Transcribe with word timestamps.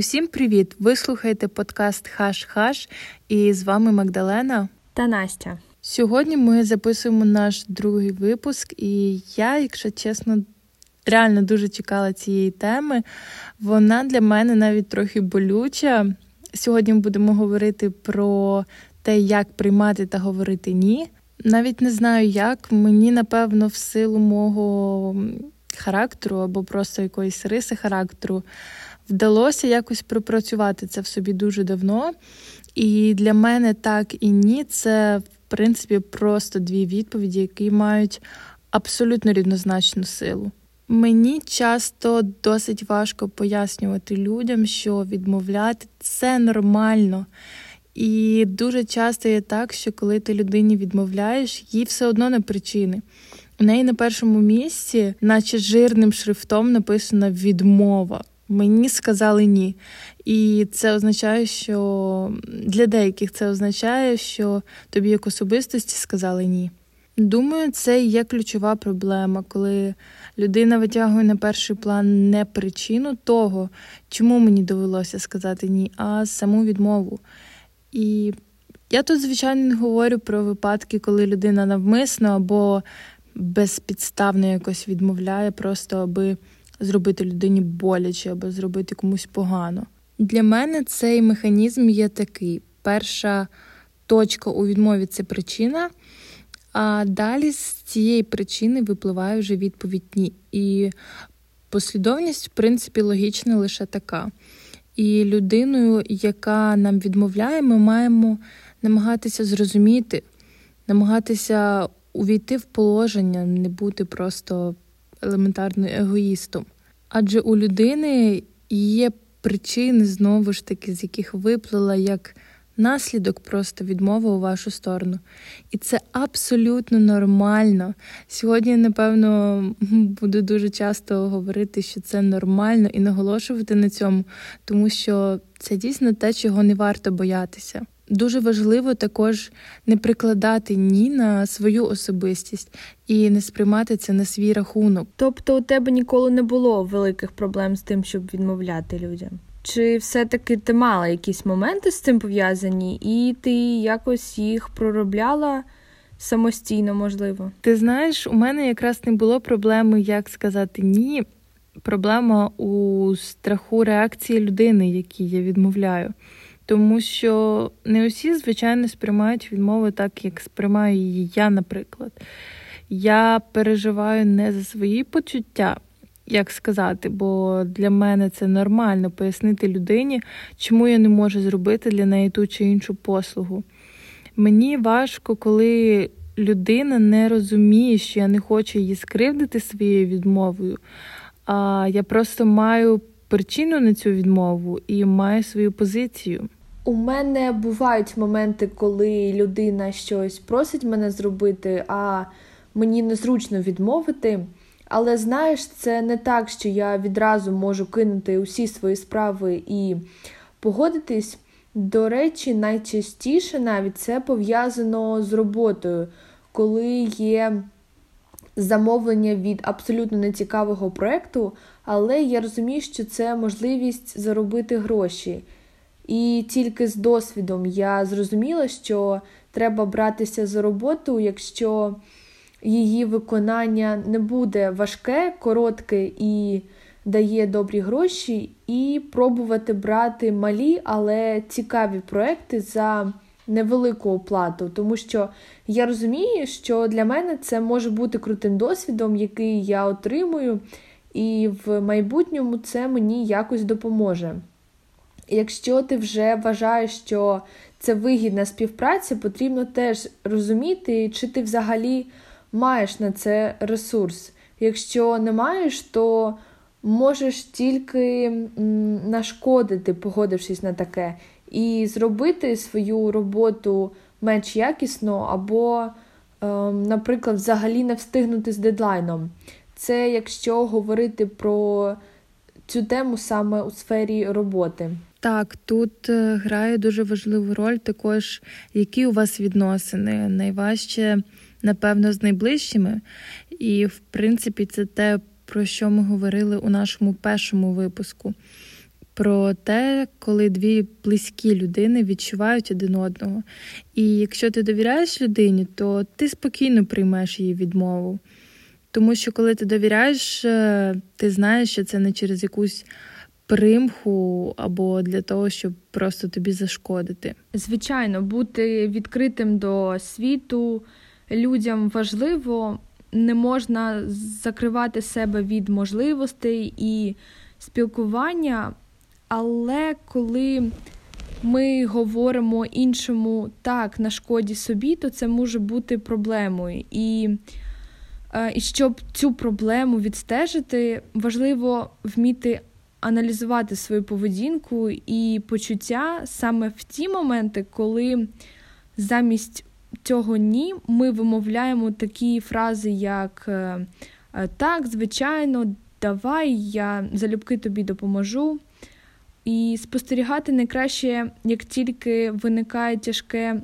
Усім 0.00 0.26
привіт! 0.26 0.76
Ви 0.78 0.96
слухаєте 0.96 1.48
подкаст 1.48 2.10
Хаш-Хаш 2.18 2.88
і 3.28 3.52
з 3.52 3.62
вами 3.62 3.92
Магдалена 3.92 4.68
та 4.94 5.06
Настя. 5.06 5.58
Сьогодні 5.80 6.36
ми 6.36 6.64
записуємо 6.64 7.24
наш 7.24 7.64
другий 7.68 8.12
випуск, 8.12 8.74
і 8.76 9.22
я, 9.36 9.58
якщо 9.58 9.90
чесно, 9.90 10.38
реально 11.06 11.42
дуже 11.42 11.68
чекала 11.68 12.12
цієї 12.12 12.50
теми. 12.50 13.02
Вона 13.60 14.04
для 14.04 14.20
мене 14.20 14.54
навіть 14.54 14.88
трохи 14.88 15.20
болюча. 15.20 16.06
Сьогодні 16.54 16.94
ми 16.94 17.00
будемо 17.00 17.34
говорити 17.34 17.90
про 17.90 18.64
те, 19.02 19.18
як 19.18 19.52
приймати 19.52 20.06
та 20.06 20.18
говорити 20.18 20.72
ні. 20.72 21.06
Навіть 21.44 21.80
не 21.80 21.90
знаю 21.90 22.28
як. 22.28 22.72
Мені, 22.72 23.10
напевно, 23.10 23.66
в 23.66 23.74
силу 23.74 24.18
мого 24.18 25.16
характеру 25.76 26.36
або 26.36 26.64
просто 26.64 27.02
якоїсь 27.02 27.46
риси 27.46 27.76
характеру 27.76 28.42
вдалося 29.10 29.66
якось 29.66 30.02
пропрацювати 30.02 30.86
це 30.86 31.00
в 31.00 31.06
собі 31.06 31.32
дуже 31.32 31.64
давно. 31.64 32.12
І 32.74 33.14
для 33.14 33.34
мене 33.34 33.74
так 33.74 34.14
і 34.20 34.30
ні, 34.30 34.64
це 34.64 35.18
в 35.18 35.22
принципі 35.48 35.98
просто 35.98 36.58
дві 36.58 36.86
відповіді, 36.86 37.40
які 37.40 37.70
мають 37.70 38.22
абсолютно 38.70 39.32
рівнозначну 39.32 40.04
силу. 40.04 40.50
Мені 40.88 41.40
часто 41.44 42.22
досить 42.44 42.88
важко 42.88 43.28
пояснювати 43.28 44.16
людям, 44.16 44.66
що 44.66 45.04
відмовляти 45.04 45.86
це 45.98 46.38
нормально. 46.38 47.26
І 47.94 48.44
дуже 48.48 48.84
часто 48.84 49.28
є 49.28 49.40
так, 49.40 49.72
що 49.72 49.92
коли 49.92 50.20
ти 50.20 50.34
людині 50.34 50.76
відмовляєш, 50.76 51.64
їй 51.70 51.84
все 51.84 52.06
одно 52.06 52.30
на 52.30 52.40
причини. 52.40 53.02
У 53.60 53.64
неї 53.64 53.84
на 53.84 53.94
першому 53.94 54.40
місці, 54.40 55.14
наче 55.20 55.58
жирним 55.58 56.12
шрифтом, 56.12 56.72
написана 56.72 57.30
відмова. 57.30 58.24
Мені 58.52 58.88
сказали 58.88 59.44
ні. 59.46 59.76
І 60.24 60.66
це 60.72 60.94
означає, 60.94 61.46
що 61.46 62.32
для 62.64 62.86
деяких 62.86 63.32
це 63.32 63.48
означає, 63.48 64.16
що 64.16 64.62
тобі 64.90 65.10
як 65.10 65.26
особистості 65.26 65.96
сказали 65.96 66.46
ні. 66.46 66.70
Думаю, 67.16 67.72
це 67.72 68.02
є 68.02 68.24
ключова 68.24 68.76
проблема, 68.76 69.44
коли 69.48 69.94
людина 70.38 70.78
витягує 70.78 71.24
на 71.24 71.36
перший 71.36 71.76
план 71.76 72.30
не 72.30 72.44
причину 72.44 73.16
того, 73.24 73.70
чому 74.08 74.38
мені 74.38 74.62
довелося 74.62 75.18
сказати 75.18 75.68
ні, 75.68 75.92
а 75.96 76.26
саму 76.26 76.64
відмову. 76.64 77.20
І 77.92 78.34
я 78.90 79.02
тут, 79.02 79.22
звичайно, 79.22 79.68
не 79.68 79.74
говорю 79.74 80.18
про 80.18 80.44
випадки, 80.44 80.98
коли 80.98 81.26
людина 81.26 81.66
навмисно 81.66 82.28
або 82.28 82.82
безпідставно 83.34 84.52
якось 84.52 84.88
відмовляє, 84.88 85.50
просто 85.50 85.96
аби 85.96 86.36
зробити 86.80 87.24
людині 87.24 87.60
боляче 87.60 88.32
або 88.32 88.50
зробити 88.50 88.94
комусь 88.94 89.28
погано. 89.32 89.86
Для 90.18 90.42
мене 90.42 90.84
цей 90.84 91.22
механізм 91.22 91.88
є 91.88 92.08
такий: 92.08 92.62
перша 92.82 93.48
точка 94.06 94.50
у 94.50 94.66
відмові 94.66 95.06
це 95.06 95.22
причина, 95.22 95.90
а 96.72 97.04
далі 97.06 97.52
з 97.52 97.72
цієї 97.72 98.22
причини 98.22 98.82
випливає 98.82 99.40
вже 99.40 99.56
відповідь 99.56 100.04
ні. 100.14 100.32
І 100.52 100.90
послідовність, 101.68 102.46
в 102.46 102.50
принципі, 102.50 103.00
логічна 103.00 103.56
лише 103.56 103.86
така. 103.86 104.30
І 104.96 105.24
людиною, 105.24 106.02
яка 106.08 106.76
нам 106.76 106.98
відмовляє, 106.98 107.62
ми 107.62 107.78
маємо 107.78 108.38
намагатися 108.82 109.44
зрозуміти, 109.44 110.22
намагатися 110.86 111.88
увійти 112.12 112.56
в 112.56 112.62
положення, 112.62 113.44
не 113.44 113.68
бути 113.68 114.04
просто 114.04 114.74
елементарним 115.22 115.90
егоїстом. 115.92 116.66
Адже 117.08 117.40
у 117.40 117.56
людини 117.56 118.42
є 118.70 119.10
причини, 119.40 120.04
знову 120.04 120.52
ж 120.52 120.66
таки, 120.66 120.94
з 120.94 121.02
яких 121.02 121.34
виплила 121.34 121.94
як 121.94 122.36
наслідок 122.76 123.40
просто 123.40 123.84
відмови 123.84 124.28
у 124.28 124.40
вашу 124.40 124.70
сторону. 124.70 125.18
І 125.70 125.78
це 125.78 126.00
абсолютно 126.12 126.98
нормально. 126.98 127.94
Сьогодні, 128.28 128.76
напевно, 128.76 129.62
буду 130.20 130.42
дуже 130.42 130.70
часто 130.70 131.28
говорити, 131.28 131.82
що 131.82 132.00
це 132.00 132.22
нормально, 132.22 132.88
і 132.92 133.00
наголошувати 133.00 133.74
на 133.74 133.90
цьому, 133.90 134.24
тому 134.64 134.88
що 134.88 135.40
це 135.58 135.76
дійсно 135.76 136.12
те, 136.12 136.32
чого 136.32 136.62
не 136.62 136.74
варто 136.74 137.10
боятися. 137.10 137.82
Дуже 138.10 138.40
важливо 138.40 138.94
також 138.94 139.52
не 139.86 139.96
прикладати 139.96 140.76
ні 140.76 141.10
на 141.10 141.46
свою 141.46 141.84
особистість 141.84 142.74
і 143.06 143.30
не 143.30 143.40
сприймати 143.40 143.96
це 143.96 144.12
на 144.12 144.24
свій 144.24 144.52
рахунок. 144.52 145.08
Тобто 145.16 145.58
у 145.58 145.60
тебе 145.60 145.92
ніколи 145.92 146.30
не 146.30 146.42
було 146.42 146.84
великих 146.84 147.32
проблем 147.32 147.76
з 147.76 147.82
тим, 147.82 148.04
щоб 148.04 148.30
відмовляти 148.34 148.98
людям? 148.98 149.30
Чи 149.62 149.96
все-таки 149.96 150.56
ти 150.56 150.72
мала 150.72 151.08
якісь 151.08 151.46
моменти 151.46 151.90
з 151.90 152.00
цим 152.00 152.18
пов'язані, 152.18 152.96
і 152.96 153.36
ти 153.40 153.52
якось 153.80 154.38
їх 154.38 154.68
проробляла 154.68 155.64
самостійно, 156.18 156.94
можливо? 156.94 157.52
Ти 157.60 157.76
знаєш, 157.76 158.26
у 158.26 158.32
мене 158.32 158.68
якраз 158.68 159.00
не 159.06 159.12
було 159.12 159.40
проблеми, 159.40 160.00
як 160.00 160.28
сказати 160.28 160.82
ні. 160.82 161.22
Проблема 161.82 162.50
у 162.56 163.16
страху 163.16 163.84
реакції 163.84 164.40
людини, 164.40 164.90
якій 164.90 165.28
я 165.28 165.42
відмовляю. 165.42 166.12
Тому 166.70 167.00
що 167.00 167.70
не 167.84 168.06
усі, 168.06 168.34
звичайно, 168.34 168.88
сприймають 168.88 169.52
відмови 169.52 169.90
так, 169.90 170.24
як 170.24 170.40
сприймаю 170.40 170.96
її 170.96 171.30
я, 171.34 171.50
наприклад. 171.50 172.12
Я 172.88 173.40
переживаю 173.52 174.26
не 174.26 174.52
за 174.52 174.64
свої 174.64 175.04
почуття, 175.04 175.76
як 176.26 176.50
сказати, 176.50 177.08
бо 177.08 177.62
для 177.66 177.90
мене 177.90 178.30
це 178.30 178.46
нормально 178.46 179.10
пояснити 179.10 179.68
людині, 179.68 180.20
чому 180.56 180.88
я 180.88 180.98
не 180.98 181.08
можу 181.08 181.40
зробити 181.40 181.90
для 181.90 182.06
неї 182.06 182.30
ту 182.30 182.46
чи 182.46 182.64
іншу 182.64 182.94
послугу. 182.94 183.64
Мені 184.36 184.76
важко, 184.76 185.36
коли 185.36 186.10
людина 186.38 186.98
не 186.98 187.28
розуміє, 187.28 187.98
що 187.98 188.20
я 188.20 188.28
не 188.28 188.40
хочу 188.40 188.78
її 188.78 188.94
скривдити 188.96 189.60
своєю 189.60 190.06
відмовою, 190.06 190.78
а 191.46 191.88
я 191.90 192.02
просто 192.02 192.46
маю 192.46 193.00
причину 193.28 193.80
на 193.80 193.94
цю 193.94 194.10
відмову 194.10 194.78
і 194.86 195.04
маю 195.04 195.42
свою 195.42 195.72
позицію. 195.72 196.48
У 196.84 196.92
мене 196.92 197.52
бувають 197.52 198.16
моменти, 198.16 198.70
коли 198.74 199.32
людина 199.32 199.92
щось 199.92 200.38
просить 200.38 200.84
мене 200.84 201.10
зробити, 201.10 201.84
а 201.88 202.24
мені 202.74 203.02
незручно 203.02 203.60
відмовити. 203.60 204.46
Але 204.88 205.16
знаєш, 205.16 205.66
це 205.66 206.02
не 206.02 206.16
так, 206.16 206.48
що 206.48 206.68
я 206.68 206.98
відразу 206.98 207.52
можу 207.52 207.86
кинути 207.86 208.38
усі 208.38 208.66
свої 208.66 208.96
справи 208.96 209.62
і 209.66 209.96
погодитись. 210.60 211.38
До 211.74 212.08
речі, 212.08 212.54
найчастіше 212.54 213.58
навіть 213.58 213.98
це 213.98 214.20
пов'язано 214.20 215.22
з 215.22 215.32
роботою, 215.32 216.08
коли 216.52 216.88
є 217.16 217.62
замовлення 218.56 219.34
від 219.34 219.60
абсолютно 219.62 220.18
нецікавого 220.18 220.90
проєкту, 220.90 221.52
але 221.84 222.22
я 222.22 222.40
розумію, 222.40 222.80
що 222.80 223.04
це 223.04 223.36
можливість 223.36 224.20
заробити 224.20 224.78
гроші. 224.78 225.42
І 226.10 226.44
тільки 226.48 226.88
з 226.88 226.96
досвідом 226.96 227.66
я 227.66 228.04
зрозуміла, 228.04 228.68
що 228.68 229.20
треба 229.50 229.86
братися 229.86 230.46
за 230.46 230.62
роботу, 230.62 231.20
якщо 231.20 231.96
її 232.62 233.04
виконання 233.04 234.02
не 234.06 234.18
буде 234.18 234.70
важке, 234.70 235.34
коротке 235.38 236.10
і 236.18 236.62
дає 237.04 237.46
добрі 237.46 237.80
гроші, 237.80 238.50
і 238.66 239.02
пробувати 239.12 239.72
брати 239.72 240.32
малі, 240.32 240.80
але 240.84 241.42
цікаві 241.48 242.00
проекти 242.00 242.60
за 242.60 243.12
невелику 243.46 244.10
оплату. 244.10 244.68
Тому 244.68 244.96
що 244.96 245.28
я 245.66 245.86
розумію, 245.86 246.46
що 246.46 246.88
для 246.88 247.04
мене 247.04 247.36
це 247.36 247.60
може 247.60 247.90
бути 247.90 248.18
крутим 248.18 248.58
досвідом, 248.58 249.16
який 249.16 249.64
я 249.64 249.84
отримую, 249.84 250.60
і 251.14 251.50
в 251.64 251.80
майбутньому 251.80 252.58
це 252.58 252.88
мені 252.88 253.26
якось 253.26 253.64
допоможе. 253.64 254.34
Якщо 255.30 255.82
ти 255.82 255.96
вже 255.96 256.34
вважаєш, 256.34 256.90
що 256.90 257.42
це 257.78 257.94
вигідна 257.94 258.46
співпраця, 258.46 259.16
потрібно 259.16 259.64
теж 259.64 260.08
розуміти, 260.24 261.08
чи 261.08 261.28
ти 261.28 261.42
взагалі 261.42 262.06
маєш 262.52 263.00
на 263.00 263.12
це 263.12 263.54
ресурс. 263.60 264.32
Якщо 264.60 265.18
не 265.18 265.32
маєш, 265.32 265.80
то 265.80 266.34
можеш 266.82 267.42
тільки 267.42 268.30
нашкодити, 269.06 269.94
погодившись 269.94 270.62
на 270.62 270.72
таке, 270.72 271.16
і 271.50 271.86
зробити 271.86 272.56
свою 272.56 273.12
роботу 273.12 273.90
менш 274.20 274.56
якісно, 274.56 275.28
або, 275.30 275.86
ем, 276.40 276.82
наприклад, 276.82 277.36
взагалі 277.36 277.84
не 277.84 277.94
встигнути 277.94 278.52
з 278.52 278.58
дедлайном. 278.58 279.30
Це 279.74 280.10
якщо 280.10 280.66
говорити 280.66 281.26
про 281.26 281.96
цю 282.70 282.82
тему 282.82 283.16
саме 283.16 283.62
у 283.62 283.70
сфері 283.70 284.26
роботи. 284.26 284.90
Так, 285.20 285.56
тут 285.64 286.08
е, 286.08 286.34
грає 286.44 286.78
дуже 286.78 287.02
важливу 287.02 287.54
роль 287.54 287.76
також, 287.76 288.42
які 288.74 289.06
у 289.06 289.12
вас 289.12 289.40
відносини. 289.40 290.28
Найважче, 290.28 291.22
напевно, 291.62 292.12
з 292.12 292.22
найближчими. 292.22 293.00
І, 293.58 293.86
в 293.86 294.00
принципі, 294.10 294.66
це 294.66 294.86
те, 294.86 295.18
про 295.44 295.64
що 295.64 295.90
ми 295.90 296.02
говорили 296.02 296.56
у 296.56 296.70
нашому 296.70 297.14
першому 297.14 297.72
випуску. 297.72 298.34
про 299.14 299.54
те, 299.54 300.06
коли 300.18 300.48
дві 300.50 300.86
близькі 301.04 301.54
людини 301.54 302.04
відчувають 302.04 302.70
один 302.70 302.94
одного. 302.94 303.42
І 303.94 304.16
якщо 304.16 304.50
ти 304.50 304.62
довіряєш 304.62 305.22
людині, 305.22 305.66
то 305.74 306.04
ти 306.16 306.28
спокійно 306.28 306.84
приймеш 306.84 307.40
її 307.40 307.54
відмову. 307.54 308.18
Тому 308.90 309.14
що 309.14 309.32
коли 309.32 309.54
ти 309.54 309.64
довіряєш, 309.64 310.44
е, 310.44 310.94
ти 311.16 311.30
знаєш, 311.30 311.70
що 311.70 311.84
це 311.84 311.98
не 311.98 312.12
через 312.12 312.42
якусь 312.42 312.84
примху 313.46 314.54
або 314.56 315.02
для 315.02 315.22
того, 315.22 315.50
щоб 315.50 315.72
просто 315.90 316.28
тобі 316.28 316.52
зашкодити. 316.52 317.34
Звичайно, 317.54 318.22
бути 318.22 318.88
відкритим 318.88 319.58
до 319.58 319.96
світу 319.98 320.82
людям 321.30 321.88
важливо, 321.88 322.78
не 323.12 323.34
можна 323.34 324.02
закривати 324.42 325.02
себе 325.02 325.42
від 325.42 325.68
можливостей 325.68 326.74
і 326.76 327.16
спілкування, 327.58 328.74
але 329.28 329.94
коли 330.04 330.70
ми 331.42 331.86
говоримо 331.86 332.64
іншому 332.64 333.50
так 333.62 334.00
на 334.00 334.10
шкоді 334.10 334.54
собі, 334.54 334.96
то 334.96 335.10
це 335.10 335.28
може 335.28 335.58
бути 335.58 335.98
проблемою. 335.98 336.84
І 336.90 337.28
і 338.54 338.60
щоб 338.60 339.00
цю 339.12 339.34
проблему 339.34 340.00
відстежити, 340.00 341.02
важливо 341.14 341.90
вміти 342.04 342.60
аналізувати 343.00 343.76
свою 343.76 344.02
поведінку 344.02 344.90
і 345.06 345.42
почуття 345.48 346.20
саме 346.24 346.68
в 346.68 346.82
ті 346.82 347.08
моменти, 347.08 347.66
коли 347.70 348.28
замість 348.96 349.64
цього 350.02 350.36
ні 350.36 350.74
ми 350.86 351.10
вимовляємо 351.10 351.90
такі 351.90 352.40
фрази, 352.40 352.90
як 352.90 353.44
е, 353.48 353.86
е, 354.34 354.48
так, 354.56 354.86
звичайно, 354.86 355.74
давай, 356.02 356.54
я 356.56 357.08
залюбки 357.12 357.58
тобі 357.58 357.84
допоможу. 357.84 358.60
І 359.44 359.78
спостерігати 359.82 360.52
найкраще, 360.52 361.30
як 361.44 361.64
тільки 361.64 362.30
виникає 362.30 362.96
тяжке 362.96 363.62